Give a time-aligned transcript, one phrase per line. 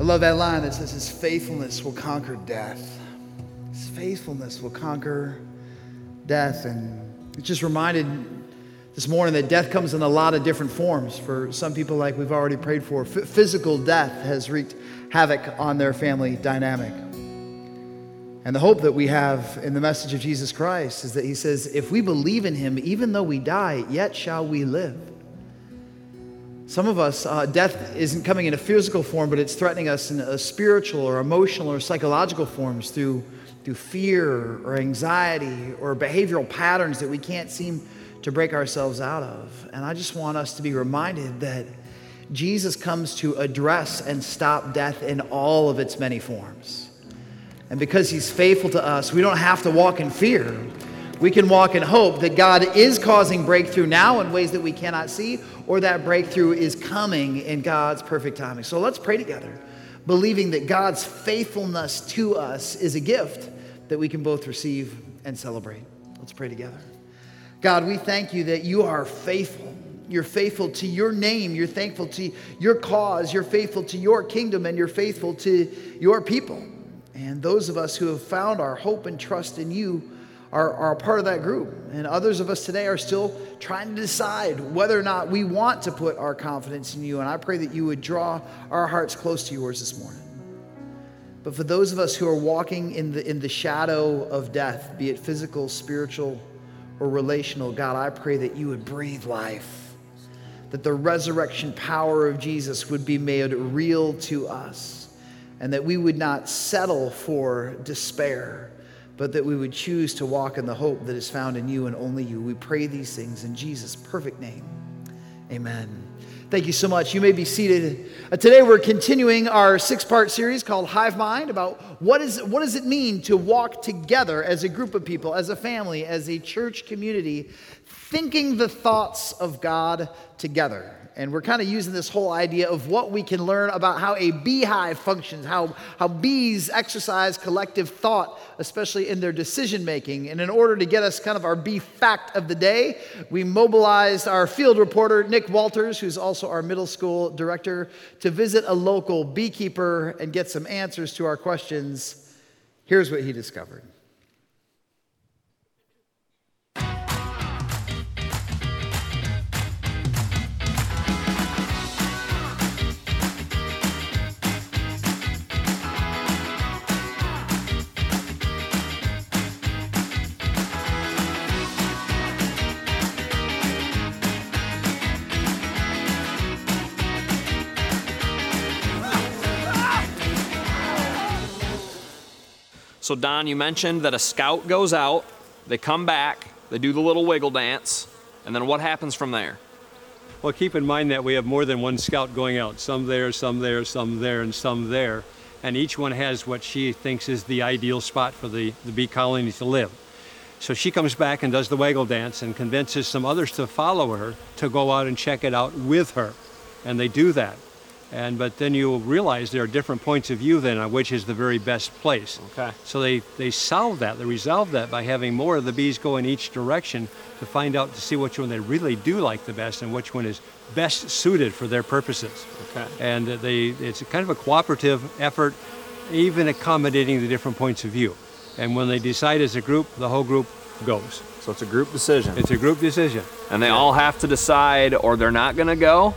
[0.00, 2.98] I love that line that says, His faithfulness will conquer death.
[3.70, 5.40] His faithfulness will conquer
[6.26, 6.64] death.
[6.64, 8.06] And it just reminded
[8.96, 11.16] this morning that death comes in a lot of different forms.
[11.16, 14.74] For some people, like we've already prayed for, F- physical death has wreaked
[15.10, 16.92] havoc on their family dynamic.
[18.44, 21.36] And the hope that we have in the message of Jesus Christ is that He
[21.36, 25.13] says, if we believe in Him, even though we die, yet shall we live.
[26.66, 30.10] Some of us, uh, death isn't coming in a physical form, but it's threatening us
[30.10, 33.22] in a spiritual or emotional or psychological forms through,
[33.64, 37.86] through fear or anxiety or behavioral patterns that we can't seem
[38.22, 39.68] to break ourselves out of.
[39.74, 41.66] And I just want us to be reminded that
[42.32, 46.88] Jesus comes to address and stop death in all of its many forms.
[47.68, 50.56] And because he's faithful to us, we don't have to walk in fear.
[51.20, 54.72] We can walk in hope that God is causing breakthrough now in ways that we
[54.72, 58.64] cannot see, or that breakthrough is coming in God's perfect timing.
[58.64, 59.58] So let's pray together,
[60.06, 63.48] believing that God's faithfulness to us is a gift
[63.88, 65.84] that we can both receive and celebrate.
[66.18, 66.78] Let's pray together.
[67.60, 69.72] God, we thank you that you are faithful.
[70.08, 71.54] You're faithful to your name.
[71.54, 73.32] You're thankful to your cause.
[73.32, 76.62] You're faithful to your kingdom, and you're faithful to your people.
[77.14, 80.10] And those of us who have found our hope and trust in you
[80.54, 81.74] are, are a part of that group.
[81.92, 85.82] And others of us today are still trying to decide whether or not we want
[85.82, 87.20] to put our confidence in you.
[87.20, 90.20] And I pray that you would draw our hearts close to yours this morning.
[91.42, 94.96] But for those of us who are walking in the, in the shadow of death,
[94.96, 96.40] be it physical, spiritual,
[97.00, 99.94] or relational, God, I pray that you would breathe life,
[100.70, 105.12] that the resurrection power of Jesus would be made real to us,
[105.60, 108.70] and that we would not settle for despair
[109.16, 111.86] but that we would choose to walk in the hope that is found in you
[111.86, 112.40] and only you.
[112.40, 114.64] We pray these things in Jesus' perfect name.
[115.52, 115.88] Amen.
[116.50, 117.14] Thank you so much.
[117.14, 118.10] You may be seated.
[118.30, 122.74] Uh, today we're continuing our six-part series called Hive Mind about what, is, what does
[122.74, 126.38] it mean to walk together as a group of people, as a family, as a
[126.38, 127.50] church community,
[127.86, 130.08] thinking the thoughts of God
[130.38, 134.00] together and we're kind of using this whole idea of what we can learn about
[134.00, 140.28] how a beehive functions, how, how bees exercise collective thought, especially in their decision making.
[140.28, 142.98] And in order to get us kind of our bee fact of the day,
[143.30, 148.64] we mobilized our field reporter, Nick Walters, who's also our middle school director, to visit
[148.66, 152.34] a local beekeeper and get some answers to our questions.
[152.86, 153.82] Here's what he discovered.
[183.04, 185.26] So, Don, you mentioned that a scout goes out,
[185.66, 188.08] they come back, they do the little wiggle dance,
[188.46, 189.58] and then what happens from there?
[190.40, 193.30] Well, keep in mind that we have more than one scout going out some there,
[193.30, 195.22] some there, some there, and some there.
[195.62, 199.06] And each one has what she thinks is the ideal spot for the, the bee
[199.06, 199.92] colony to live.
[200.58, 204.16] So she comes back and does the waggle dance and convinces some others to follow
[204.16, 206.32] her to go out and check it out with her.
[206.86, 207.58] And they do that.
[208.14, 211.24] And but then you realize there are different points of view then on which is
[211.24, 212.38] the very best place.
[212.52, 212.70] Okay.
[212.84, 216.16] So they, they solve that, they resolve that by having more of the bees go
[216.16, 217.08] in each direction
[217.40, 220.14] to find out to see which one they really do like the best and which
[220.14, 220.40] one is
[220.76, 222.46] best suited for their purposes.
[222.70, 222.86] Okay.
[223.00, 225.52] And they it's kind of a cooperative effort,
[226.12, 228.16] even accommodating the different points of view.
[228.58, 230.46] And when they decide as a group, the whole group
[230.86, 231.20] goes.
[231.40, 232.38] So it's a group decision.
[232.38, 233.24] It's a group decision.
[233.50, 236.14] And they all have to decide or they're not going to go?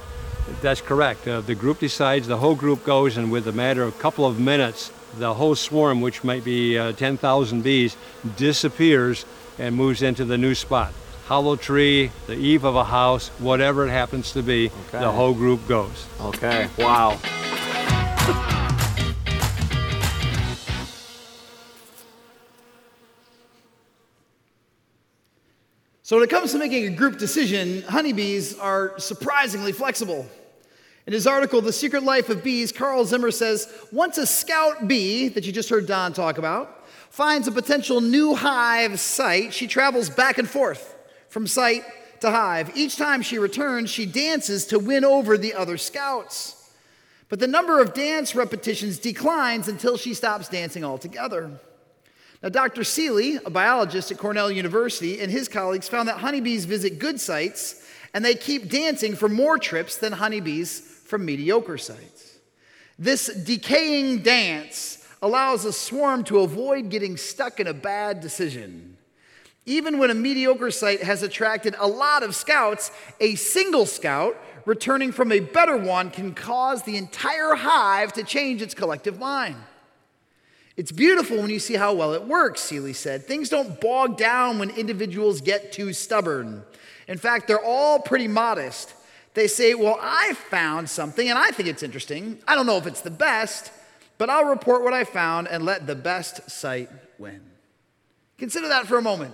[0.61, 1.27] That's correct.
[1.27, 4.25] Uh, the group decides, the whole group goes, and with a matter of a couple
[4.25, 7.95] of minutes, the whole swarm, which might be uh, 10,000 bees,
[8.35, 9.25] disappears
[9.59, 10.93] and moves into the new spot.
[11.25, 14.99] Hollow tree, the eave of a house, whatever it happens to be, Okay.
[14.99, 16.05] the whole group goes.
[16.21, 16.69] Okay.
[16.77, 17.19] Wow.
[26.07, 30.25] So, when it comes to making a group decision, honeybees are surprisingly flexible.
[31.05, 35.27] In his article, The Secret Life of Bees, Carl Zimmer says once a scout bee,
[35.27, 40.09] that you just heard Don talk about, finds a potential new hive site, she travels
[40.09, 40.95] back and forth
[41.27, 41.83] from site
[42.21, 42.71] to hive.
[42.77, 46.71] Each time she returns, she dances to win over the other scouts.
[47.27, 51.59] But the number of dance repetitions declines until she stops dancing altogether.
[52.43, 52.83] Now, Dr.
[52.83, 57.83] Seeley, a biologist at Cornell University, and his colleagues found that honeybees visit good sites
[58.13, 62.37] and they keep dancing for more trips than honeybees from mediocre sites.
[62.97, 68.97] This decaying dance allows a swarm to avoid getting stuck in a bad decision.
[69.65, 75.11] Even when a mediocre site has attracted a lot of scouts, a single scout returning
[75.11, 79.57] from a better one can cause the entire hive to change its collective mind.
[80.77, 83.25] It's beautiful when you see how well it works, Seeley said.
[83.25, 86.63] Things don't bog down when individuals get too stubborn.
[87.07, 88.93] In fact, they're all pretty modest.
[89.33, 92.39] They say, Well, I found something and I think it's interesting.
[92.47, 93.71] I don't know if it's the best,
[94.19, 97.41] but I'll report what I found and let the best site win.
[98.37, 99.33] Consider that for a moment.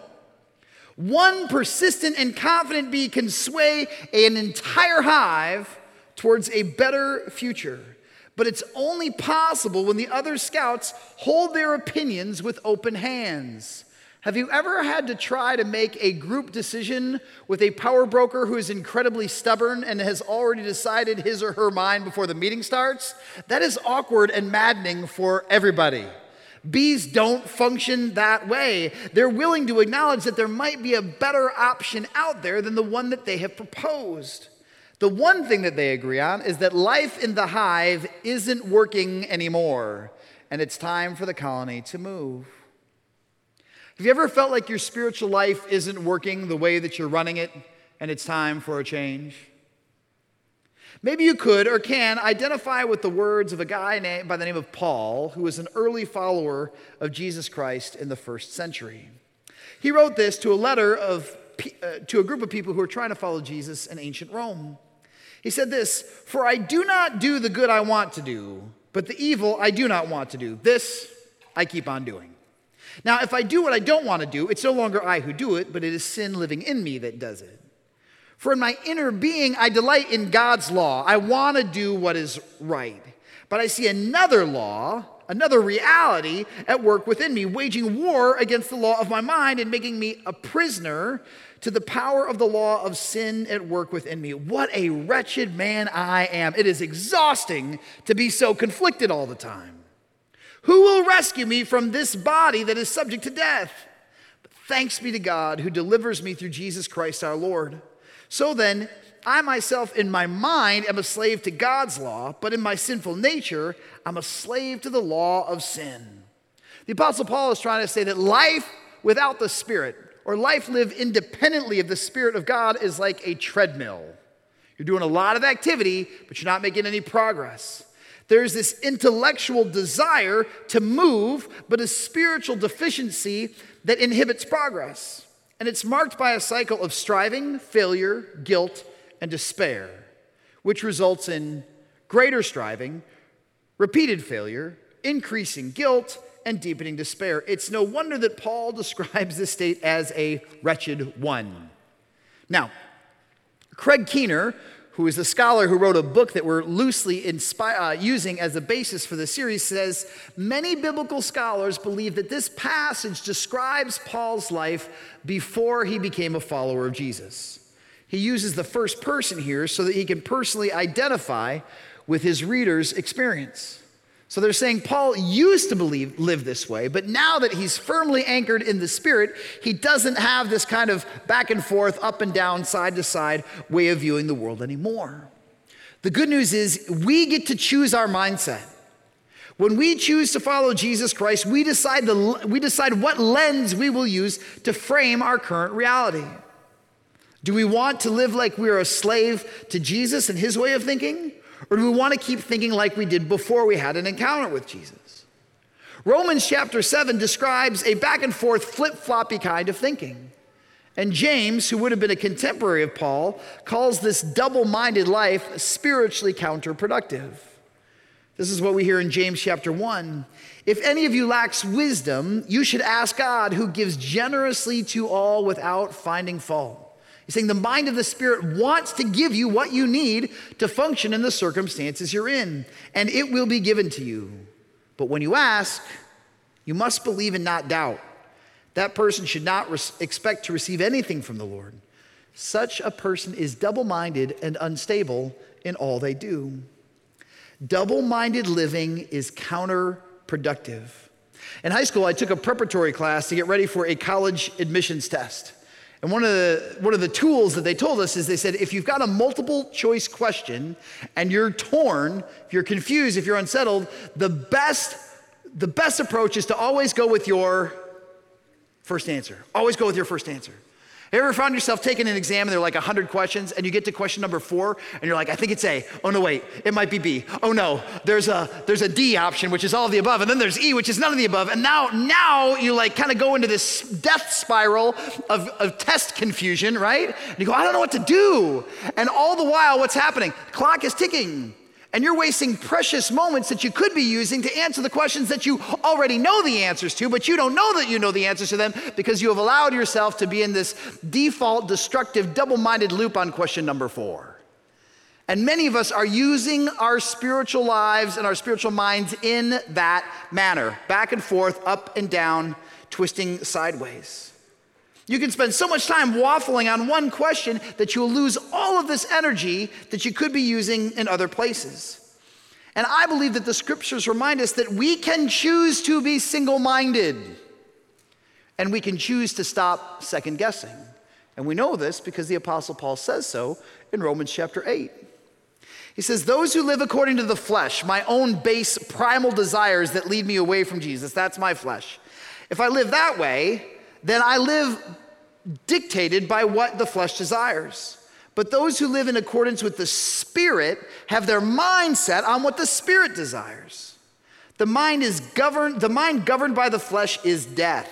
[0.96, 5.78] One persistent and confident bee can sway an entire hive
[6.16, 7.93] towards a better future.
[8.36, 13.86] But it's only possible when the other scouts hold their opinions with open hands.
[14.22, 17.20] Have you ever had to try to make a group decision
[17.50, 21.70] with a power broker who is incredibly stubborn and has already decided his or her
[21.70, 23.16] mind before the meeting starts?
[23.50, 26.06] That is awkward and maddening for everybody.
[26.68, 28.94] Bees don't function that way.
[29.12, 32.82] They're willing to acknowledge that there might be a better option out there than the
[32.82, 34.48] one that they have proposed.
[35.04, 39.30] The one thing that they agree on is that life in the hive isn't working
[39.30, 40.14] anymore,
[40.50, 42.46] and it's time for the colony to move.
[43.98, 47.36] Have you ever felt like your spiritual life isn't working the way that you're running
[47.36, 47.52] it,
[48.00, 49.36] and it's time for a change?
[51.02, 54.46] Maybe you could or can identify with the words of a guy named, by the
[54.46, 56.72] name of Paul, who was an early follower
[57.02, 59.10] of Jesus Christ in the first century.
[59.82, 61.38] He wrote this to a letter of,
[61.84, 64.78] uh, to a group of people who were trying to follow Jesus in ancient Rome.
[65.44, 69.06] He said this For I do not do the good I want to do, but
[69.08, 70.58] the evil I do not want to do.
[70.64, 71.08] This
[71.56, 72.34] I keep on doing.
[73.04, 75.34] Now, if I do what I don't want to do, it's no longer I who
[75.34, 77.60] do it, but it is sin living in me that does it.
[78.38, 81.04] For in my inner being, I delight in God's law.
[81.06, 83.04] I want to do what is right.
[83.50, 88.76] But I see another law, another reality at work within me, waging war against the
[88.76, 91.22] law of my mind and making me a prisoner
[91.64, 94.34] to the power of the law of sin at work within me.
[94.34, 96.54] What a wretched man I am.
[96.58, 99.80] It is exhausting to be so conflicted all the time.
[100.64, 103.72] Who will rescue me from this body that is subject to death?
[104.42, 107.82] But thanks be to God who delivers me through Jesus Christ our Lord.
[108.28, 108.90] So then,
[109.26, 113.16] I myself in my mind am a slave to God's law, but in my sinful
[113.16, 116.24] nature, I'm a slave to the law of sin.
[116.88, 118.70] The Apostle Paul is trying to say that life
[119.02, 123.36] without the Spirit, or life lived independently of the Spirit of God, is like a
[123.36, 124.04] treadmill.
[124.78, 127.86] You're doing a lot of activity, but you're not making any progress.
[128.28, 133.50] There's this intellectual desire to move, but a spiritual deficiency
[133.86, 135.26] that inhibits progress.
[135.60, 138.86] And it's marked by a cycle of striving, failure, guilt,
[139.22, 139.90] and despair,
[140.62, 141.64] which results in
[142.08, 143.04] greater striving,
[143.78, 147.44] repeated failure, increasing guilt, and deepening despair.
[147.48, 151.70] It's no wonder that Paul describes this state as a wretched one.
[152.50, 152.72] Now,
[153.76, 154.54] Craig Keener,
[154.92, 158.56] who is a scholar who wrote a book that we're loosely inspi- uh, using as
[158.56, 160.08] a basis for the series, says
[160.38, 164.90] many biblical scholars believe that this passage describes Paul's life
[165.26, 167.60] before he became a follower of Jesus.
[168.08, 171.60] He uses the first person here so that he can personally identify
[172.06, 173.82] with his reader's experience.
[174.34, 178.26] So they're saying Paul used to believe live this way, but now that he's firmly
[178.26, 182.34] anchored in the spirit, he doesn't have this kind of back and forth, up and
[182.34, 185.30] down, side to side way of viewing the world anymore.
[186.02, 188.64] The good news is we get to choose our mindset.
[189.58, 193.92] When we choose to follow Jesus Christ, we decide, the, we decide what lens we
[193.92, 196.26] will use to frame our current reality.
[197.44, 200.84] Do we want to live like we're a slave to Jesus and his way of
[200.84, 201.34] thinking?
[201.70, 204.48] Or do we want to keep thinking like we did before we had an encounter
[204.48, 205.26] with Jesus?
[206.06, 210.32] Romans chapter 7 describes a back and forth, flip floppy kind of thinking.
[210.98, 215.58] And James, who would have been a contemporary of Paul, calls this double minded life
[215.58, 217.32] spiritually counterproductive.
[218.36, 220.26] This is what we hear in James chapter 1.
[220.66, 225.46] If any of you lacks wisdom, you should ask God, who gives generously to all
[225.46, 226.83] without finding fault.
[227.26, 230.68] He's saying the mind of the Spirit wants to give you what you need to
[230.68, 234.32] function in the circumstances you're in, and it will be given to you.
[234.98, 235.82] But when you ask,
[236.66, 238.00] you must believe and not doubt.
[238.74, 241.76] That person should not res- expect to receive anything from the Lord.
[242.34, 246.64] Such a person is double minded and unstable in all they do.
[247.66, 250.90] Double minded living is counterproductive.
[251.64, 255.08] In high school, I took a preparatory class to get ready for a college admissions
[255.08, 255.54] test.
[256.04, 258.56] And one of, the, one of the tools that they told us is they said
[258.56, 260.76] if you've got a multiple choice question
[261.16, 264.98] and you're torn, if you're confused, if you're unsettled, the best,
[265.56, 267.74] the best approach is to always go with your
[268.82, 269.46] first answer.
[269.56, 270.52] Always go with your first answer.
[271.14, 273.72] You ever found yourself taking an exam and there are like 100 questions and you
[273.72, 275.86] get to question number four and you're like, I think it's A.
[276.04, 277.24] Oh no, wait, it might be B.
[277.44, 280.22] Oh no, there's a, there's a D option, which is all of the above.
[280.22, 281.50] And then there's E, which is none of the above.
[281.50, 284.96] And now, now you like kind of go into this death spiral
[285.30, 287.16] of, of test confusion, right?
[287.30, 288.66] And you go, I don't know what to do.
[288.98, 290.34] And all the while, what's happening?
[290.52, 291.54] clock is ticking.
[291.94, 295.46] And you're wasting precious moments that you could be using to answer the questions that
[295.46, 298.50] you already know the answers to, but you don't know that you know the answers
[298.50, 300.74] to them because you have allowed yourself to be in this
[301.12, 304.40] default, destructive, double minded loop on question number four.
[305.28, 310.06] And many of us are using our spiritual lives and our spiritual minds in that
[310.32, 312.56] manner back and forth, up and down,
[312.90, 314.33] twisting sideways.
[315.08, 318.88] You can spend so much time waffling on one question that you'll lose all of
[318.88, 322.00] this energy that you could be using in other places.
[322.76, 326.58] And I believe that the scriptures remind us that we can choose to be single
[326.58, 327.18] minded
[328.58, 330.76] and we can choose to stop second guessing.
[331.36, 333.58] And we know this because the Apostle Paul says so
[333.92, 334.92] in Romans chapter 8.
[335.96, 340.08] He says, Those who live according to the flesh, my own base primal desires that
[340.08, 342.00] lead me away from Jesus, that's my flesh.
[342.50, 343.66] If I live that way,
[344.04, 344.98] then I live
[345.68, 347.98] dictated by what the flesh desires.
[348.36, 352.58] But those who live in accordance with the Spirit have their mind set on what
[352.58, 353.96] the Spirit desires.
[354.58, 357.90] The mind is governed, the mind governed by the flesh is death.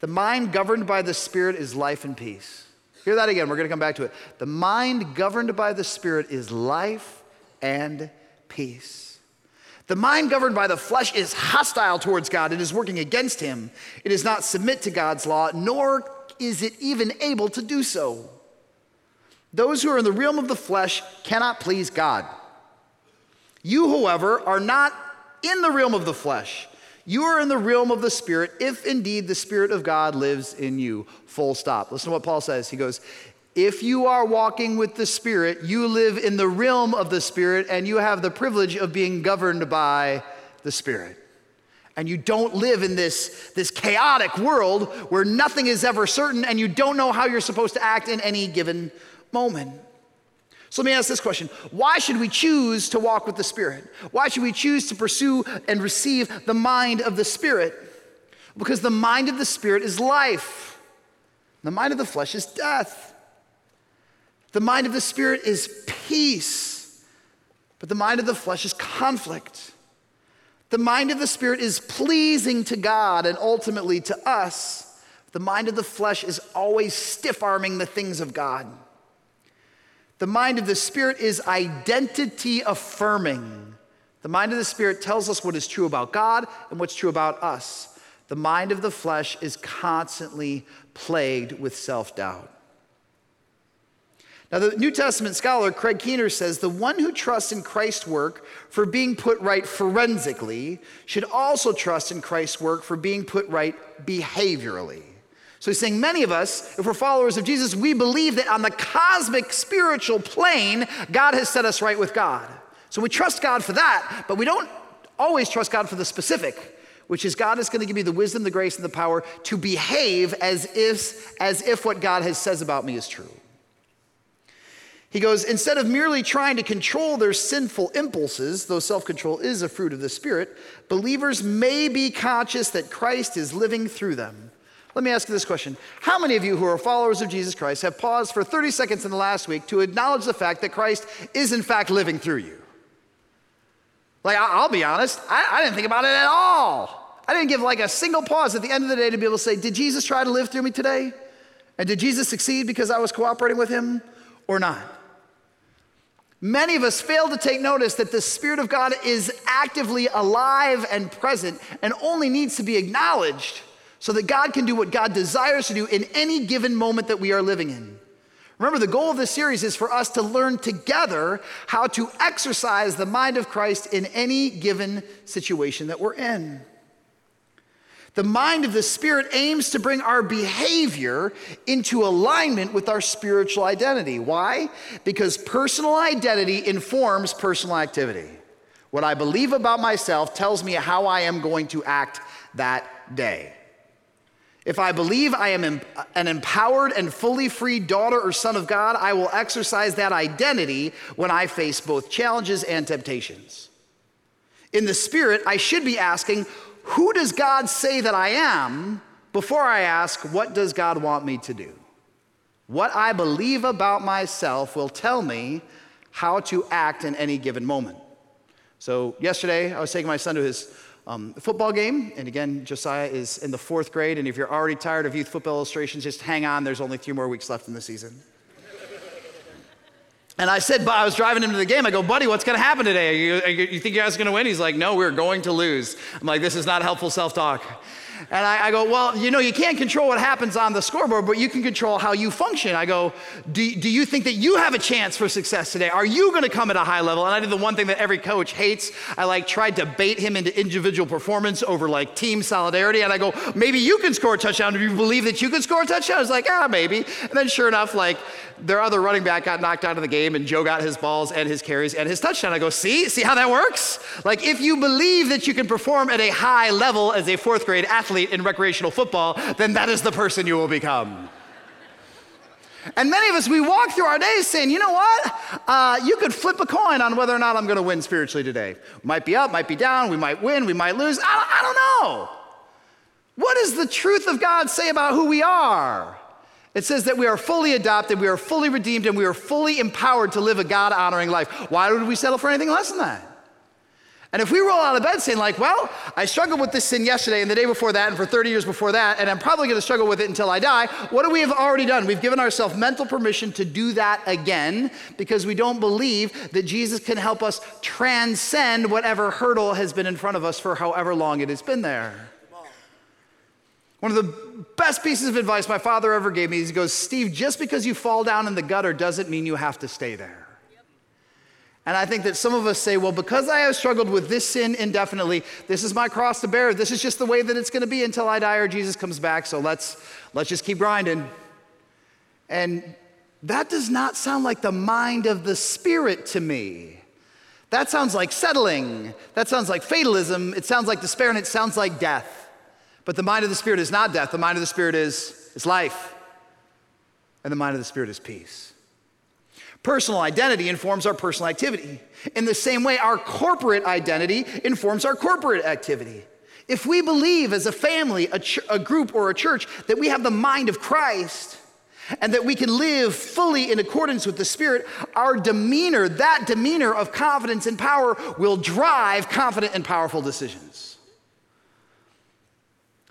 [0.00, 2.66] The mind governed by the Spirit is life and peace.
[3.04, 4.12] Hear that again, we're gonna come back to it.
[4.38, 7.22] The mind governed by the Spirit is life
[7.60, 8.10] and
[8.48, 9.11] peace.
[9.92, 12.50] The mind governed by the flesh is hostile towards God.
[12.50, 13.70] It is working against Him.
[14.06, 18.30] It does not submit to God's law, nor is it even able to do so.
[19.52, 22.24] Those who are in the realm of the flesh cannot please God.
[23.62, 24.94] You, however, are not
[25.42, 26.68] in the realm of the flesh.
[27.04, 30.54] You are in the realm of the Spirit, if indeed the Spirit of God lives
[30.54, 31.06] in you.
[31.26, 31.92] Full stop.
[31.92, 32.70] Listen to what Paul says.
[32.70, 33.02] He goes,
[33.54, 37.66] if you are walking with the Spirit, you live in the realm of the Spirit
[37.68, 40.22] and you have the privilege of being governed by
[40.62, 41.18] the Spirit.
[41.96, 46.58] And you don't live in this, this chaotic world where nothing is ever certain and
[46.58, 48.90] you don't know how you're supposed to act in any given
[49.32, 49.78] moment.
[50.70, 53.84] So let me ask this question Why should we choose to walk with the Spirit?
[54.10, 57.74] Why should we choose to pursue and receive the mind of the Spirit?
[58.56, 60.80] Because the mind of the Spirit is life,
[61.62, 63.11] the mind of the flesh is death.
[64.52, 67.02] The mind of the Spirit is peace,
[67.78, 69.72] but the mind of the flesh is conflict.
[70.70, 75.00] The mind of the Spirit is pleasing to God and ultimately to us.
[75.32, 78.66] The mind of the flesh is always stiff arming the things of God.
[80.18, 83.74] The mind of the Spirit is identity affirming.
[84.20, 87.10] The mind of the Spirit tells us what is true about God and what's true
[87.10, 87.98] about us.
[88.28, 92.51] The mind of the flesh is constantly plagued with self doubt.
[94.52, 98.44] Now, the New Testament scholar Craig Keener says the one who trusts in Christ's work
[98.68, 103.74] for being put right forensically should also trust in Christ's work for being put right
[104.06, 105.04] behaviorally.
[105.58, 108.60] So he's saying many of us, if we're followers of Jesus, we believe that on
[108.60, 112.46] the cosmic spiritual plane, God has set us right with God.
[112.90, 114.68] So we trust God for that, but we don't
[115.18, 118.12] always trust God for the specific, which is God is going to give me the
[118.12, 122.36] wisdom, the grace, and the power to behave as if, as if what God has
[122.36, 123.30] says about me is true.
[125.12, 129.60] He goes, instead of merely trying to control their sinful impulses, though self control is
[129.60, 130.56] a fruit of the Spirit,
[130.88, 134.50] believers may be conscious that Christ is living through them.
[134.94, 137.54] Let me ask you this question How many of you who are followers of Jesus
[137.54, 140.72] Christ have paused for 30 seconds in the last week to acknowledge the fact that
[140.72, 142.56] Christ is, in fact, living through you?
[144.24, 147.20] Like, I'll be honest, I, I didn't think about it at all.
[147.28, 149.26] I didn't give like a single pause at the end of the day to be
[149.26, 151.12] able to say, Did Jesus try to live through me today?
[151.76, 154.00] And did Jesus succeed because I was cooperating with him
[154.48, 154.78] or not?
[156.44, 160.84] Many of us fail to take notice that the Spirit of God is actively alive
[160.90, 163.60] and present and only needs to be acknowledged
[164.00, 167.20] so that God can do what God desires to do in any given moment that
[167.20, 167.96] we are living in.
[168.58, 172.96] Remember, the goal of this series is for us to learn together how to exercise
[172.96, 176.60] the mind of Christ in any given situation that we're in.
[178.14, 181.32] The mind of the Spirit aims to bring our behavior
[181.66, 184.18] into alignment with our spiritual identity.
[184.18, 184.68] Why?
[185.04, 188.28] Because personal identity informs personal activity.
[188.90, 192.20] What I believe about myself tells me how I am going to act
[192.54, 193.54] that day.
[194.66, 195.80] If I believe I am
[196.14, 200.92] an empowered and fully free daughter or son of God, I will exercise that identity
[201.16, 203.70] when I face both challenges and temptations.
[204.72, 206.46] In the spirit, I should be asking,
[206.84, 209.02] Who does God say that I am?
[209.32, 211.72] before I ask, What does God want me to do?
[212.66, 215.62] What I believe about myself will tell me
[216.10, 217.98] how to act in any given moment.
[218.78, 220.74] So, yesterday, I was taking my son to his
[221.06, 222.12] um, football game.
[222.16, 224.18] And again, Josiah is in the fourth grade.
[224.18, 226.64] And if you're already tired of youth football illustrations, just hang on.
[226.64, 228.22] There's only three more weeks left in the season.
[230.38, 231.84] And I said, I was driving him to the game.
[231.84, 233.18] I go, buddy, what's going to happen today?
[233.18, 234.46] You, you think you guys are going to win?
[234.46, 235.96] He's like, no, we're going to lose.
[236.20, 237.62] I'm like, this is not helpful self talk.
[238.30, 241.26] And I, I, go, well, you know, you can't control what happens on the scoreboard,
[241.26, 242.74] but you can control how you function.
[242.74, 243.12] I go,
[243.50, 245.88] do, do you think that you have a chance for success today?
[245.88, 247.24] Are you going to come at a high level?
[247.26, 248.92] And I did the one thing that every coach hates.
[249.16, 253.02] I like tried to bait him into individual performance over like team solidarity.
[253.02, 254.72] And I go, maybe you can score a touchdown.
[254.72, 256.18] Do you believe that you can score a touchdown?
[256.18, 256.98] I was like, ah, maybe.
[257.22, 258.18] And then sure enough, like
[258.62, 261.32] their other running back got knocked out of the game and Joe got his balls
[261.32, 262.52] and his carries and his touchdown.
[262.52, 263.98] I go, see, see how that works?
[264.24, 267.66] Like if you believe that you can perform at a high level as a fourth
[267.66, 271.28] grade athlete in recreational football, then that is the person you will become.
[272.96, 275.62] And many of us, we walk through our days saying, you know what?
[275.68, 278.42] Uh, you could flip a coin on whether or not I'm going to win spiritually
[278.42, 278.76] today.
[279.04, 281.18] Might be up, might be down, we might win, we might lose.
[281.18, 282.28] I, I don't know.
[283.36, 286.18] What does the truth of God say about who we are?
[286.74, 289.78] It says that we are fully adopted, we are fully redeemed, and we are fully
[289.78, 291.48] empowered to live a God honoring life.
[291.70, 293.31] Why would we settle for anything less than that?
[294.32, 297.04] And if we roll out of bed saying, like, well, I struggled with this sin
[297.04, 299.68] yesterday and the day before that and for 30 years before that, and I'm probably
[299.68, 302.06] gonna struggle with it until I die, what do we have already done?
[302.06, 306.98] We've given ourselves mental permission to do that again because we don't believe that Jesus
[306.98, 311.42] can help us transcend whatever hurdle has been in front of us for however long
[311.42, 312.30] it has been there.
[314.00, 316.92] One of the best pieces of advice my father ever gave me is he goes,
[316.92, 320.16] Steve, just because you fall down in the gutter doesn't mean you have to stay
[320.16, 320.41] there.
[321.84, 324.48] And I think that some of us say, well, because I have struggled with this
[324.48, 326.74] sin indefinitely, this is my cross to bear.
[326.74, 328.94] This is just the way that it's going to be until I die or Jesus
[328.94, 329.46] comes back.
[329.46, 329.96] So let's,
[330.32, 331.28] let's just keep grinding.
[332.48, 332.94] And
[333.42, 337.00] that does not sound like the mind of the Spirit to me.
[337.70, 339.14] That sounds like settling.
[339.34, 340.54] That sounds like fatalism.
[340.54, 342.48] It sounds like despair and it sounds like death.
[343.04, 344.30] But the mind of the Spirit is not death.
[344.30, 346.14] The mind of the Spirit is, is life.
[347.42, 348.71] And the mind of the Spirit is peace.
[349.82, 352.00] Personal identity informs our personal activity.
[352.36, 356.22] In the same way, our corporate identity informs our corporate activity.
[356.68, 360.08] If we believe as a family, a, ch- a group, or a church that we
[360.08, 361.58] have the mind of Christ,
[362.20, 366.94] and that we can live fully in accordance with the Spirit, our demeanor, that demeanor
[366.94, 370.91] of confidence and power, will drive confident and powerful decisions.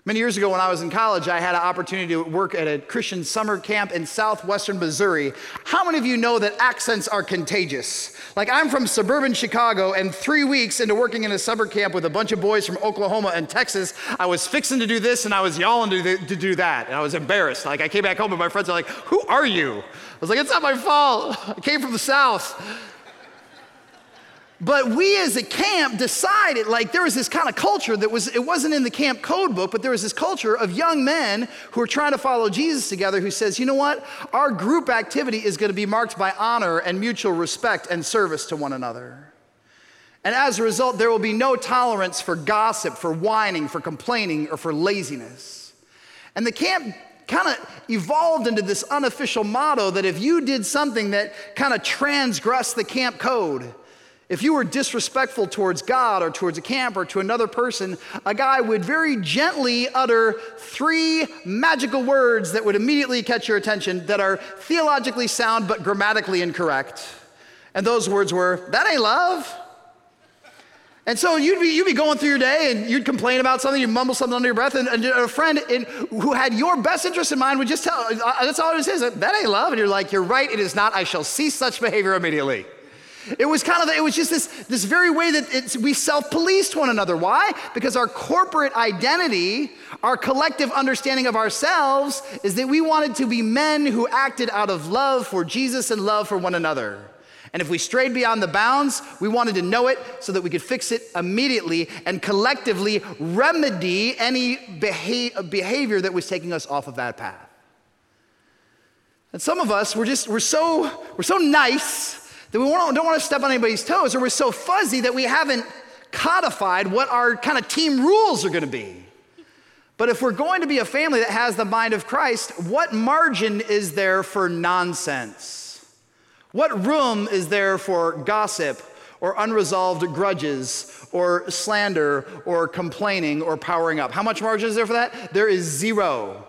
[0.04, 2.66] Many years ago, when I was in college, I had an opportunity to work at
[2.66, 5.32] a Christian summer camp in southwestern Missouri.
[5.64, 8.16] How many of you know that accents are contagious?
[8.34, 12.04] Like, I'm from suburban Chicago, and three weeks into working in a summer camp with
[12.04, 15.32] a bunch of boys from Oklahoma and Texas, I was fixing to do this and
[15.32, 16.86] I was yawling to, to do that.
[16.86, 17.64] And I was embarrassed.
[17.64, 19.74] Like, I came back home and my friends are like, Who are you?
[19.74, 19.84] I
[20.20, 21.38] was like, It's not my fault.
[21.48, 22.60] I came from the South.
[24.64, 28.28] But we as a camp decided, like there was this kind of culture that was,
[28.28, 31.48] it wasn't in the camp code book, but there was this culture of young men
[31.72, 34.06] who are trying to follow Jesus together who says, you know what?
[34.32, 38.46] Our group activity is going to be marked by honor and mutual respect and service
[38.46, 39.32] to one another.
[40.22, 44.48] And as a result, there will be no tolerance for gossip, for whining, for complaining,
[44.48, 45.72] or for laziness.
[46.36, 46.94] And the camp
[47.26, 51.82] kind of evolved into this unofficial motto that if you did something that kind of
[51.82, 53.74] transgressed the camp code,
[54.32, 58.32] if you were disrespectful towards God or towards a camp or to another person, a
[58.32, 64.20] guy would very gently utter three magical words that would immediately catch your attention that
[64.20, 67.06] are theologically sound but grammatically incorrect.
[67.74, 69.54] And those words were, That ain't love.
[71.04, 73.82] And so you'd be, you'd be going through your day and you'd complain about something,
[73.82, 77.04] you'd mumble something under your breath, and, and a friend in, who had your best
[77.04, 79.74] interest in mind would just tell, uh, that's all it is, that ain't love.
[79.74, 80.94] And you're like, you're right, it is not.
[80.94, 82.64] I shall cease such behavior immediately.
[83.38, 86.74] It was kind of, it was just this, this very way that we self policed
[86.74, 87.16] one another.
[87.16, 87.52] Why?
[87.74, 93.40] Because our corporate identity, our collective understanding of ourselves, is that we wanted to be
[93.40, 97.08] men who acted out of love for Jesus and love for one another.
[97.52, 100.48] And if we strayed beyond the bounds, we wanted to know it so that we
[100.48, 106.96] could fix it immediately and collectively remedy any behavior that was taking us off of
[106.96, 107.50] that path.
[109.32, 112.21] And some of us, we're just, we're so, we're so nice
[112.52, 115.24] that we don't want to step on anybody's toes, or we're so fuzzy that we
[115.24, 115.66] haven't
[116.12, 119.04] codified what our kind of team rules are going to be.
[119.96, 122.92] But if we're going to be a family that has the mind of Christ, what
[122.92, 125.84] margin is there for nonsense?
[126.52, 128.82] What room is there for gossip
[129.20, 134.12] or unresolved grudges or slander or complaining or powering up?
[134.12, 135.32] How much margin is there for that?
[135.32, 136.46] There is zero.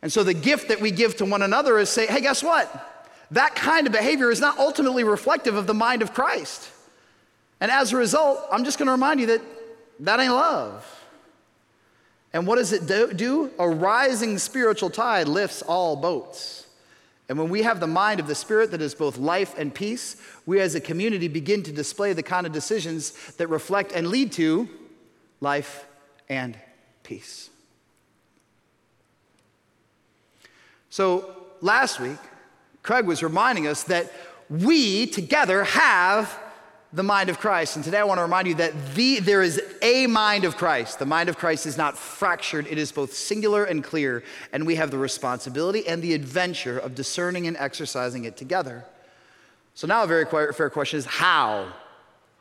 [0.00, 2.95] And so the gift that we give to one another is say, hey, guess what?
[3.30, 6.70] That kind of behavior is not ultimately reflective of the mind of Christ.
[7.60, 9.42] And as a result, I'm just going to remind you that
[10.00, 10.84] that ain't love.
[12.32, 12.86] And what does it
[13.16, 13.50] do?
[13.58, 16.66] A rising spiritual tide lifts all boats.
[17.28, 20.16] And when we have the mind of the Spirit that is both life and peace,
[20.44, 24.32] we as a community begin to display the kind of decisions that reflect and lead
[24.32, 24.68] to
[25.40, 25.86] life
[26.28, 26.56] and
[27.02, 27.50] peace.
[30.90, 32.18] So last week,
[32.86, 34.12] Craig was reminding us that
[34.48, 36.38] we together have
[36.92, 37.74] the mind of Christ.
[37.74, 41.00] And today I want to remind you that the, there is a mind of Christ.
[41.00, 44.22] The mind of Christ is not fractured, it is both singular and clear.
[44.52, 48.84] And we have the responsibility and the adventure of discerning and exercising it together.
[49.74, 51.72] So now a very fair question is how?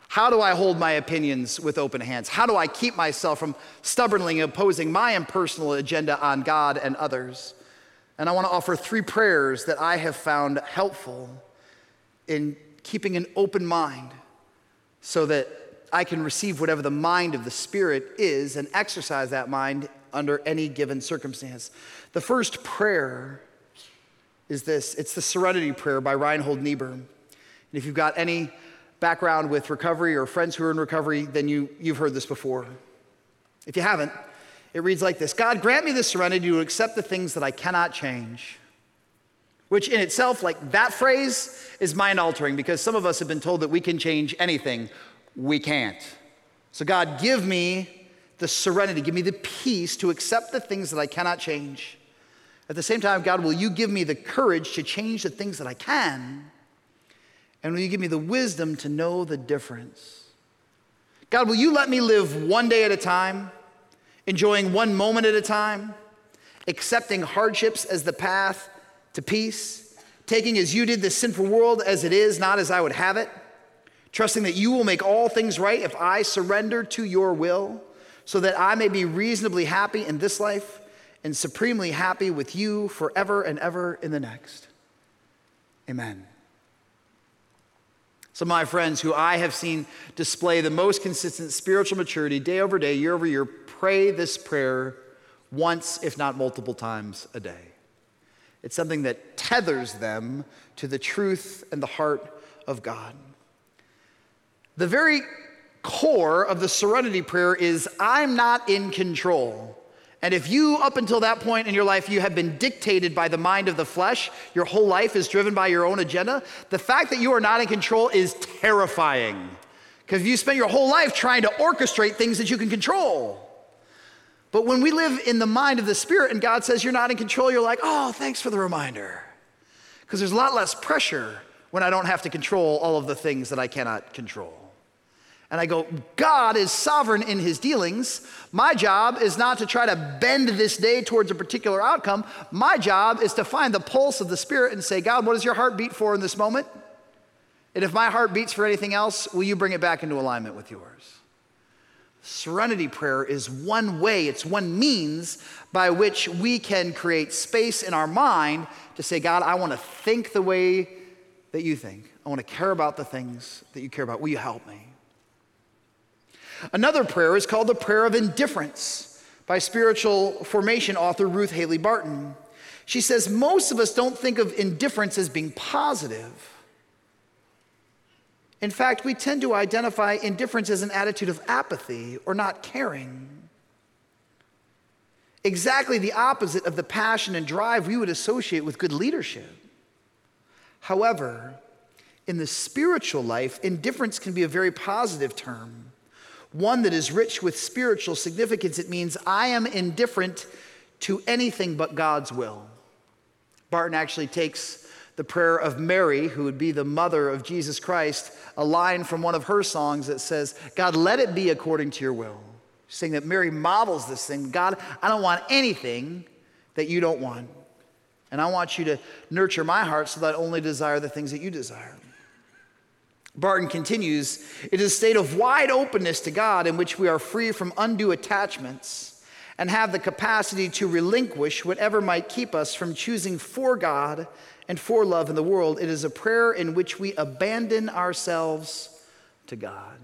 [0.10, 2.30] How do I hold my opinions with open hands?
[2.30, 7.56] How do I keep myself from stubbornly opposing my impersonal agenda on God and others?
[8.18, 11.30] And I want to offer three prayers that I have found helpful
[12.28, 14.12] in keeping an open mind
[15.02, 15.48] so that
[15.92, 20.42] I can receive whatever the mind of the Spirit is and exercise that mind under
[20.46, 21.72] any given circumstance.
[22.14, 23.42] The first prayer
[24.50, 26.92] is this it's the Serenity Prayer by Reinhold Niebuhr.
[26.92, 27.08] And
[27.74, 28.50] if you've got any
[29.00, 32.66] background with recovery or friends who are in recovery, then you, you've heard this before.
[33.68, 34.12] If you haven't,
[34.76, 37.50] it reads like this God, grant me the serenity to accept the things that I
[37.50, 38.60] cannot change
[39.70, 43.40] which in itself, like that phrase, is mind altering because some of us have been
[43.40, 44.90] told that we can change anything.
[45.36, 45.98] We can't.
[46.72, 48.08] So, God, give me
[48.38, 51.98] the serenity, give me the peace to accept the things that I cannot change.
[52.70, 55.58] At the same time, God, will you give me the courage to change the things
[55.58, 56.52] that I can?
[57.64, 60.26] And will you give me the wisdom to know the difference?
[61.30, 63.52] God, will you let me live one day at a time,
[64.28, 65.94] enjoying one moment at a time,
[66.68, 68.70] accepting hardships as the path
[69.14, 72.82] to peace, taking as you did the sinful world as it is, not as I
[72.82, 73.30] would have it,
[74.12, 77.82] trusting that you will make all things right if I surrender to your will,
[78.26, 80.82] so that I may be reasonably happy in this life
[81.24, 84.68] and supremely happy with you forever and ever in the next.
[85.90, 86.26] Amen.
[88.36, 89.86] Some of my friends who I have seen
[90.18, 94.98] display the most consistent spiritual maturity day over day, year over year, pray this prayer
[95.54, 97.70] once, if not multiple times a day.
[98.62, 100.44] It's something that tethers them
[100.76, 103.16] to the truth and the heart of God.
[104.76, 105.22] The very
[105.82, 109.82] core of the serenity prayer is I'm not in control.
[110.26, 113.28] And if you, up until that point in your life, you have been dictated by
[113.28, 116.80] the mind of the flesh, your whole life is driven by your own agenda, the
[116.80, 119.48] fact that you are not in control is terrifying.
[120.00, 123.48] Because you spend your whole life trying to orchestrate things that you can control.
[124.50, 127.12] But when we live in the mind of the Spirit and God says you're not
[127.12, 129.22] in control, you're like, oh, thanks for the reminder.
[130.02, 133.16] Because there's a lot less pressure when I don't have to control all of the
[133.16, 134.65] things that I cannot control.
[135.52, 138.28] And I go, God is sovereign in his dealings.
[138.52, 142.26] My job is not to try to bend this day towards a particular outcome.
[142.52, 145.46] My job is to find the pulse of the Spirit and say, God, what does
[145.46, 146.68] your heart beat for in this moment?
[147.76, 150.56] And if my heart beats for anything else, will you bring it back into alignment
[150.56, 151.16] with yours?
[152.24, 155.38] Serenity prayer is one way, it's one means
[155.72, 159.78] by which we can create space in our mind to say, God, I want to
[159.78, 160.90] think the way
[161.52, 162.12] that you think.
[162.26, 164.22] I want to care about the things that you care about.
[164.22, 164.88] Will you help me?
[166.74, 172.36] Another prayer is called the prayer of indifference by spiritual formation author Ruth Haley Barton.
[172.86, 176.52] She says, Most of us don't think of indifference as being positive.
[178.62, 183.30] In fact, we tend to identify indifference as an attitude of apathy or not caring.
[185.44, 189.56] Exactly the opposite of the passion and drive we would associate with good leadership.
[190.80, 191.54] However,
[192.26, 195.85] in the spiritual life, indifference can be a very positive term,
[196.56, 198.80] one that is rich with spiritual significance.
[198.80, 200.48] It means I am indifferent
[201.02, 202.66] to anything but God's will.
[203.70, 204.88] Barton actually takes
[205.18, 209.22] the prayer of Mary, who would be the mother of Jesus Christ, a line from
[209.22, 212.40] one of her songs that says, God, let it be according to your will.
[212.88, 216.26] Saying that Mary models this thing God, I don't want anything
[216.76, 217.50] that you don't want.
[218.32, 221.32] And I want you to nurture my heart so that I only desire the things
[221.32, 221.96] that you desire.
[223.38, 227.20] Barton continues It is a state of wide openness to God in which we are
[227.20, 229.24] free from undue attachments
[229.58, 234.28] and have the capacity to relinquish whatever might keep us from choosing for God
[234.68, 235.80] and for love in the world.
[235.80, 238.90] It is a prayer in which we abandon ourselves
[239.48, 239.98] to God.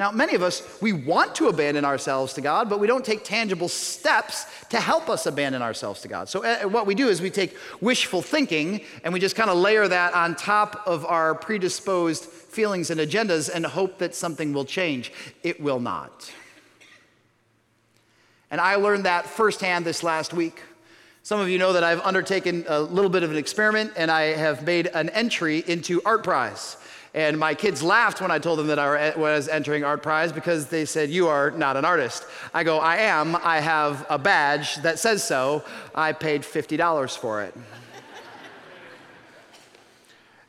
[0.00, 3.22] Now, many of us, we want to abandon ourselves to God, but we don't take
[3.22, 6.26] tangible steps to help us abandon ourselves to God.
[6.26, 9.58] So, uh, what we do is we take wishful thinking and we just kind of
[9.58, 14.64] layer that on top of our predisposed feelings and agendas and hope that something will
[14.64, 15.12] change.
[15.42, 16.32] It will not.
[18.50, 20.62] And I learned that firsthand this last week.
[21.24, 24.32] Some of you know that I've undertaken a little bit of an experiment and I
[24.32, 26.78] have made an entry into Art Prize.
[27.12, 30.66] And my kids laughed when I told them that I was entering Art Prize because
[30.66, 32.24] they said, You are not an artist.
[32.54, 33.34] I go, I am.
[33.36, 35.64] I have a badge that says so.
[35.92, 37.54] I paid $50 for it.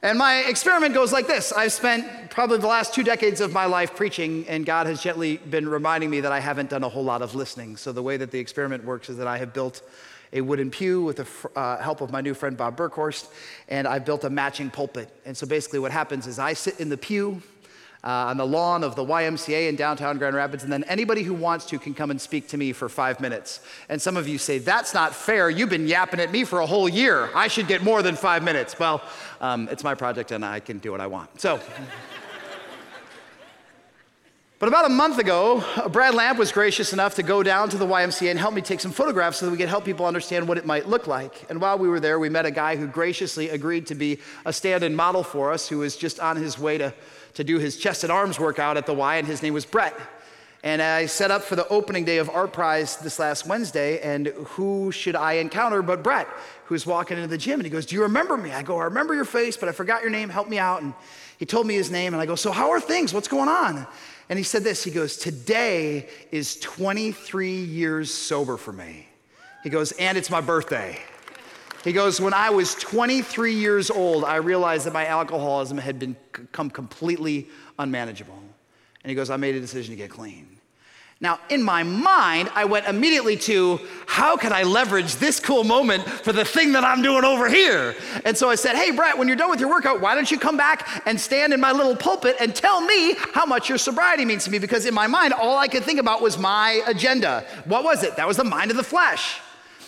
[0.04, 3.65] and my experiment goes like this I've spent probably the last two decades of my
[3.65, 7.04] life preaching, and God has gently been reminding me that I haven't done a whole
[7.04, 7.76] lot of listening.
[7.76, 9.82] So the way that the experiment works is that I have built
[10.34, 13.28] a wooden pew with the uh, help of my new friend Bob Burkhorst,
[13.67, 15.10] and I built a matching pulpit.
[15.26, 17.41] And so basically, what happens is I sit in the pew.
[18.04, 21.36] Uh, on the lawn of the YMCA in downtown Grand Rapids, and then anybody who
[21.36, 23.60] wants to can come and speak to me for five minutes.
[23.89, 25.52] And some of you say, That's not fair.
[25.52, 27.30] You've been yapping at me for a whole year.
[27.36, 28.80] I should get more than five minutes.
[28.80, 29.04] Well,
[29.39, 31.39] um, it's my project, and I can do what I want.
[31.39, 31.60] So,
[34.62, 37.88] but about a month ago, Brad Lamp was gracious enough to go down to the
[37.88, 40.56] YMCA and help me take some photographs so that we could help people understand what
[40.56, 41.50] it might look like.
[41.50, 44.54] And while we were there, we met a guy who graciously agreed to be a
[44.54, 46.93] stand in model for us, who was just on his way to,
[47.34, 50.00] to do his chest and arms workout at the Y, and his name was Brett.
[50.63, 54.28] And I set up for the opening day of Art Prize this last Wednesday, and
[54.28, 56.28] who should I encounter but Brett,
[56.65, 58.52] who's walking into the gym, and he goes, Do you remember me?
[58.52, 60.84] I go, I remember your face, but I forgot your name, help me out.
[60.84, 60.93] And
[61.39, 63.12] he told me his name, and I go, So how are things?
[63.12, 63.88] What's going on?
[64.32, 69.08] And he said this He goes, Today is 23 years sober for me.
[69.62, 70.98] He goes, And it's my birthday.
[71.84, 76.70] He goes, When I was 23 years old, I realized that my alcoholism had become
[76.70, 78.41] completely unmanageable.
[79.04, 80.61] And he goes, I made a decision to get clean.
[81.21, 86.03] Now, in my mind, I went immediately to how can I leverage this cool moment
[86.03, 87.95] for the thing that I'm doing over here?
[88.25, 90.39] And so I said, Hey, Brett, when you're done with your workout, why don't you
[90.39, 94.25] come back and stand in my little pulpit and tell me how much your sobriety
[94.25, 94.57] means to me?
[94.57, 97.45] Because in my mind, all I could think about was my agenda.
[97.65, 98.15] What was it?
[98.15, 99.39] That was the mind of the flesh.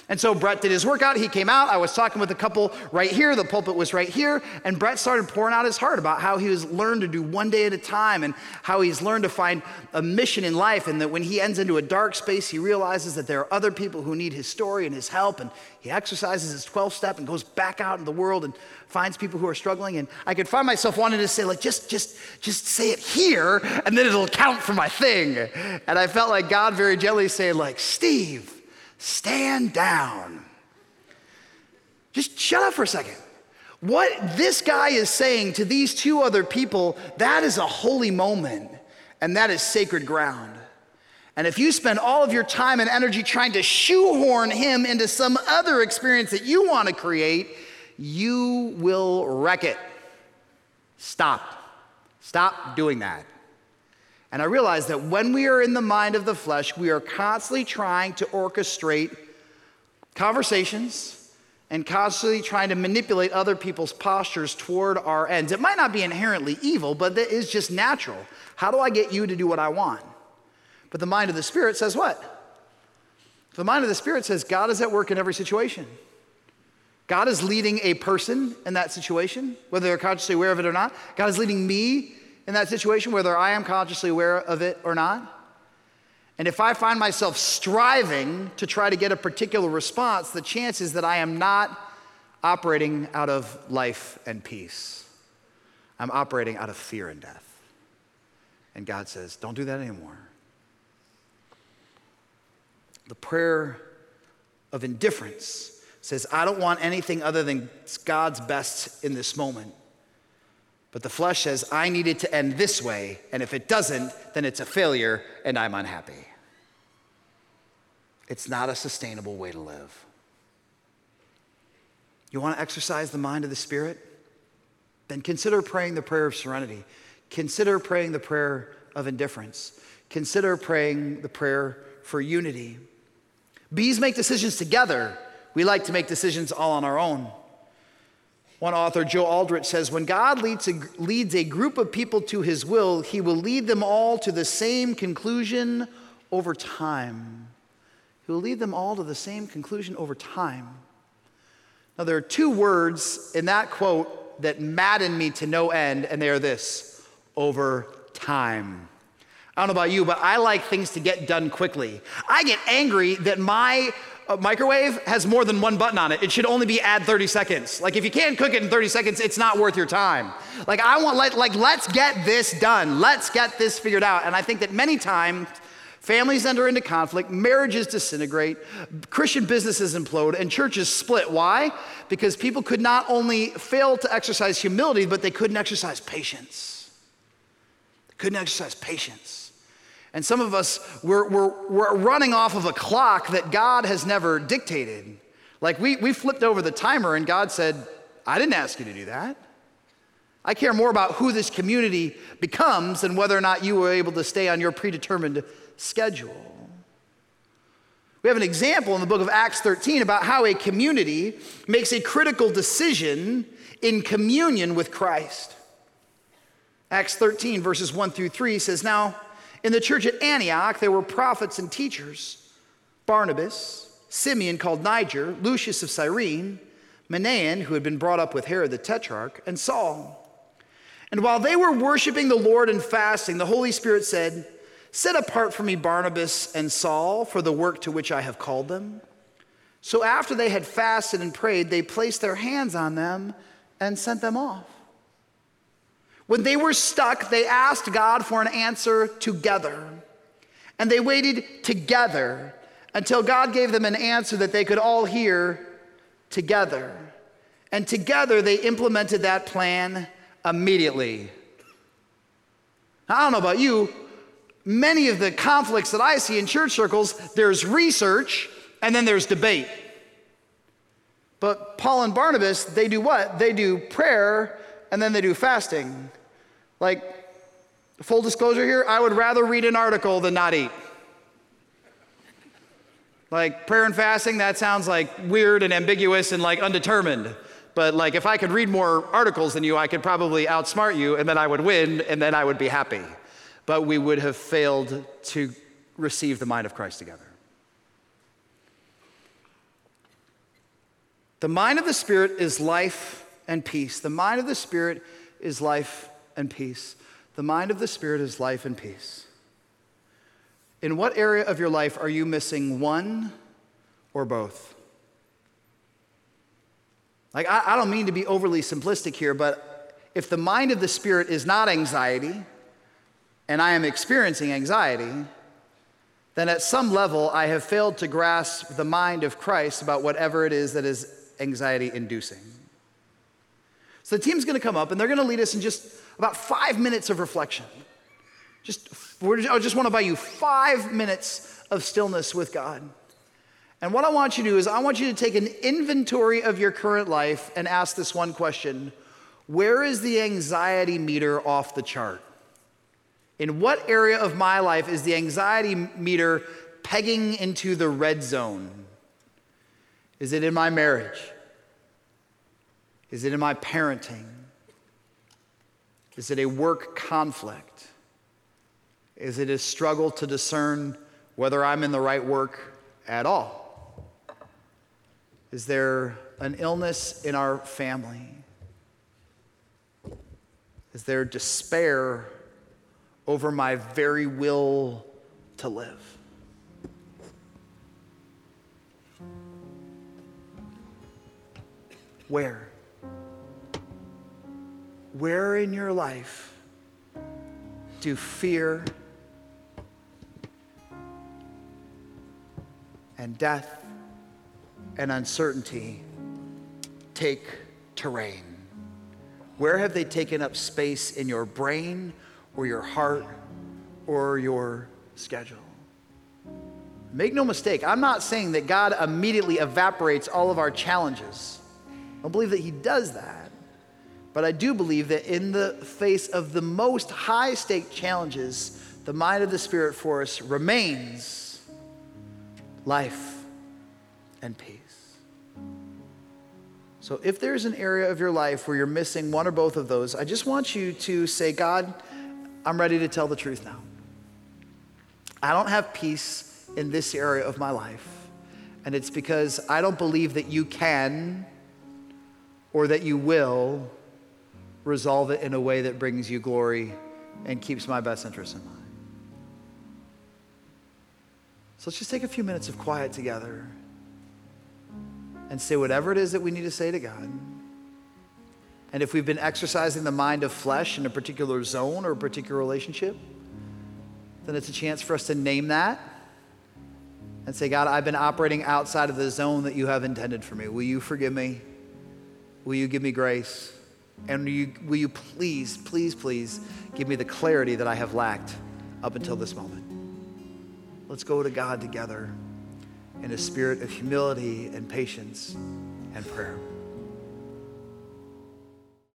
[0.10, 1.16] And so Brett did his workout.
[1.16, 1.70] He came out.
[1.70, 3.36] I was talking with a couple right here.
[3.36, 4.44] The pulpit was right here.
[4.66, 7.50] And Brett started pouring out his heart about how he has learned to do one
[7.50, 9.62] day at a time and how he's learned to find
[9.94, 10.88] a mission in life.
[10.88, 13.72] And that when he ends into a dark space, he realizes that there are other
[13.72, 15.40] people who need his story and his help.
[15.40, 18.54] And he exercises his 12 step and goes back out in the world and
[18.88, 19.98] finds people who are struggling.
[19.98, 23.62] And I could find myself wanting to say, like, just, just, just say it here
[23.86, 25.38] and then it'll count for my thing.
[25.88, 28.53] And I felt like God very gently saying, like, Steve,
[29.04, 30.46] stand down.
[32.14, 33.18] Just shut up for a second.
[33.82, 38.72] What this guy is saying to these two other people, that is a holy moment
[39.20, 40.58] and that is sacred ground.
[41.36, 45.10] And if you spend all of your time and energy trying to shoehorn him into
[45.10, 47.50] some other experience that you want to create,
[47.98, 49.78] you will wreck it.
[50.98, 51.42] Stop.
[52.22, 53.26] Stop doing that.
[54.34, 57.00] And I realize that when we are in the mind of the flesh, we are
[57.00, 59.16] constantly trying to orchestrate
[60.16, 61.32] conversations
[61.70, 65.52] and constantly trying to manipulate other people's postures toward our ends.
[65.52, 68.18] It might not be inherently evil, but it is just natural.
[68.56, 70.02] How do I get you to do what I want?
[70.90, 72.50] But the mind of the Spirit says what?
[73.54, 75.86] The mind of the Spirit says God is at work in every situation.
[77.06, 80.74] God is leading a person in that situation, whether they're consciously aware of it or
[80.74, 80.92] not.
[81.16, 82.16] God is leading me
[82.48, 85.30] in that situation, whether I am consciously aware of it or not.
[86.38, 90.82] And if I find myself striving to try to get a particular response, the chance
[90.82, 91.80] is that I am not
[92.44, 95.08] operating out of life and peace.
[96.00, 97.48] I'm operating out of fear and death.
[98.76, 100.18] And God says, don't do that anymore.
[103.08, 103.80] The prayer
[104.72, 107.70] of indifference says, I don't want anything other than
[108.06, 109.74] God's best in this moment.
[110.94, 114.14] But the flesh says, I need it to end this way, and if it doesn't,
[114.36, 116.28] then it's a failure and I'm unhappy.
[118.28, 120.06] It's not a sustainable way to live.
[122.30, 123.98] You want to exercise the mind of the Spirit?
[125.08, 126.84] Then consider praying the prayer of serenity.
[127.32, 129.80] Consider praying the prayer of indifference.
[130.12, 132.78] Consider praying the prayer for unity.
[133.74, 135.18] Bees make decisions together.
[135.56, 137.32] We like to make decisions all on our own.
[138.64, 142.42] One author, Joe Aldrich, says When God leads a, leads a group of people to
[142.44, 145.86] his will, he will lead them all to the same conclusion
[146.32, 147.50] over time.
[148.26, 150.70] He will lead them all to the same conclusion over time.
[151.98, 156.22] Now, there are two words in that quote that madden me to no end, and
[156.22, 158.88] they are this over time.
[159.58, 162.00] I don't know about you, but I like things to get done quickly.
[162.30, 163.92] I get angry that my
[164.40, 166.24] microwave has more than one button on it.
[166.24, 167.82] It should only be add 30 seconds.
[167.82, 170.32] Like if you can't cook it in 30 seconds, it's not worth your time.
[170.68, 173.00] Like I want like, like let's get this done.
[173.00, 174.26] Let's get this figured out.
[174.26, 175.48] And I think that many times
[176.04, 178.58] Families enter into conflict, marriages disintegrate,
[179.10, 181.32] Christian businesses implode, and churches split.
[181.32, 181.72] Why?
[182.10, 186.92] Because people could not only fail to exercise humility, but they couldn't exercise patience.
[188.10, 189.43] They couldn't exercise patience.
[190.14, 194.06] And some of us, we're, we're, we're running off of a clock that God has
[194.06, 195.18] never dictated.
[195.60, 197.88] Like we, we flipped over the timer, and God said,
[198.26, 199.38] I didn't ask you to do that.
[200.46, 204.12] I care more about who this community becomes than whether or not you were able
[204.12, 205.44] to stay on your predetermined
[205.78, 206.54] schedule.
[208.22, 211.92] We have an example in the book of Acts 13 about how a community makes
[211.92, 213.46] a critical decision
[213.82, 215.56] in communion with Christ.
[216.92, 219.16] Acts 13, verses 1 through 3 says, Now,
[219.64, 222.40] in the church at Antioch, there were prophets and teachers
[223.06, 226.60] Barnabas, Simeon called Niger, Lucius of Cyrene,
[227.10, 230.20] Manaen, who had been brought up with Herod the Tetrarch, and Saul.
[231.12, 234.48] And while they were worshiping the Lord and fasting, the Holy Spirit said,
[234.92, 238.68] Set apart for me Barnabas and Saul for the work to which I have called
[238.68, 239.02] them.
[239.82, 243.34] So after they had fasted and prayed, they placed their hands on them
[243.80, 244.66] and sent them off.
[246.28, 249.88] When they were stuck, they asked God for an answer together.
[250.80, 252.54] And they waited together
[252.94, 255.68] until God gave them an answer that they could all hear
[256.30, 256.96] together.
[257.72, 260.08] And together they implemented that plan
[260.46, 261.30] immediately.
[263.10, 263.94] I don't know about you,
[264.66, 268.50] many of the conflicts that I see in church circles, there's research
[268.82, 269.68] and then there's debate.
[271.40, 273.38] But Paul and Barnabas, they do what?
[273.38, 274.60] They do prayer
[274.94, 276.10] and then they do fasting.
[276.80, 277.04] Like,
[278.02, 280.72] full disclosure here, I would rather read an article than not eat.
[283.30, 287.36] Like, prayer and fasting, that sounds like weird and ambiguous and like undetermined.
[287.76, 291.18] But like, if I could read more articles than you, I could probably outsmart you
[291.18, 293.02] and then I would win and then I would be happy
[293.66, 295.54] but we would have failed to
[295.98, 297.26] receive the mind of Christ together.
[301.40, 304.00] The mind of the Spirit is life and peace.
[304.00, 305.04] The mind of the Spirit
[305.40, 306.96] is life and peace.
[307.36, 309.26] The mind of the Spirit is life and peace.
[310.82, 313.32] In what area of your life are you missing one
[314.14, 314.76] or both?
[317.34, 320.80] Like, I, I don't mean to be overly simplistic here, but if the mind of
[320.80, 322.44] the Spirit is not anxiety,
[323.48, 325.26] and I am experiencing anxiety,
[326.36, 330.46] then at some level I have failed to grasp the mind of Christ about whatever
[330.46, 332.40] it is that is anxiety inducing.
[334.04, 335.88] So the team's gonna come up and they're gonna lead us in just
[336.18, 337.66] about five minutes of reflection.
[338.64, 338.90] Just,
[339.22, 342.88] I just wanna buy you five minutes of stillness with God.
[343.82, 346.42] And what I want you to do is, I want you to take an inventory
[346.42, 348.94] of your current life and ask this one question
[349.48, 352.22] Where is the anxiety meter off the chart?
[353.40, 356.44] In what area of my life is the anxiety meter
[356.84, 358.70] pegging into the red zone?
[360.20, 361.20] Is it in my marriage?
[363.14, 364.26] Is it in my parenting?
[366.16, 367.88] Is it a work conflict?
[369.16, 370.98] Is it a struggle to discern
[371.36, 372.74] whether I'm in the right work
[373.08, 374.04] at all?
[375.52, 378.30] Is there an illness in our family?
[380.96, 382.26] Is there despair
[383.28, 385.06] over my very will
[385.58, 386.18] to live.
[392.28, 392.73] Where?
[395.14, 396.58] Where in your life
[398.02, 398.84] do fear
[403.18, 403.86] and death
[404.98, 406.02] and uncertainty
[407.14, 407.44] take
[407.96, 408.44] terrain?
[409.58, 412.14] Where have they taken up space in your brain
[412.56, 413.26] or your heart
[414.08, 415.58] or your schedule.
[417.12, 421.60] Make no mistake, I'm not saying that God immediately evaporates all of our challenges.
[422.20, 423.43] I don't believe that He does that.
[424.34, 429.14] But I do believe that in the face of the most high stake challenges, the
[429.14, 431.62] mind of the Spirit for us remains
[432.86, 433.44] life
[434.42, 434.80] and peace.
[437.00, 439.88] So if there's an area of your life where you're missing one or both of
[439.88, 441.94] those, I just want you to say, God,
[442.66, 443.78] I'm ready to tell the truth now.
[445.42, 448.08] I don't have peace in this area of my life.
[448.86, 451.46] And it's because I don't believe that you can
[452.72, 453.90] or that you will
[454.84, 456.94] resolve it in a way that brings you glory
[457.46, 458.78] and keeps my best interests in mind.
[461.78, 463.68] So let's just take a few minutes of quiet together
[465.50, 467.30] and say whatever it is that we need to say to God.
[468.94, 472.16] And if we've been exercising the mind of flesh in a particular zone or a
[472.16, 473.18] particular relationship,
[474.46, 476.00] then it's a chance for us to name that
[477.46, 480.56] and say, God, I've been operating outside of the zone that you have intended for
[480.56, 480.68] me.
[480.68, 481.62] Will you forgive me?
[482.64, 483.74] Will you give me grace?
[484.28, 486.60] And will you, will you please, please, please
[486.96, 488.56] give me the clarity that I have lacked
[489.04, 489.84] up until this moment?
[491.10, 492.30] Let's go to God together
[493.22, 495.56] in a spirit of humility and patience
[496.16, 496.58] and prayer.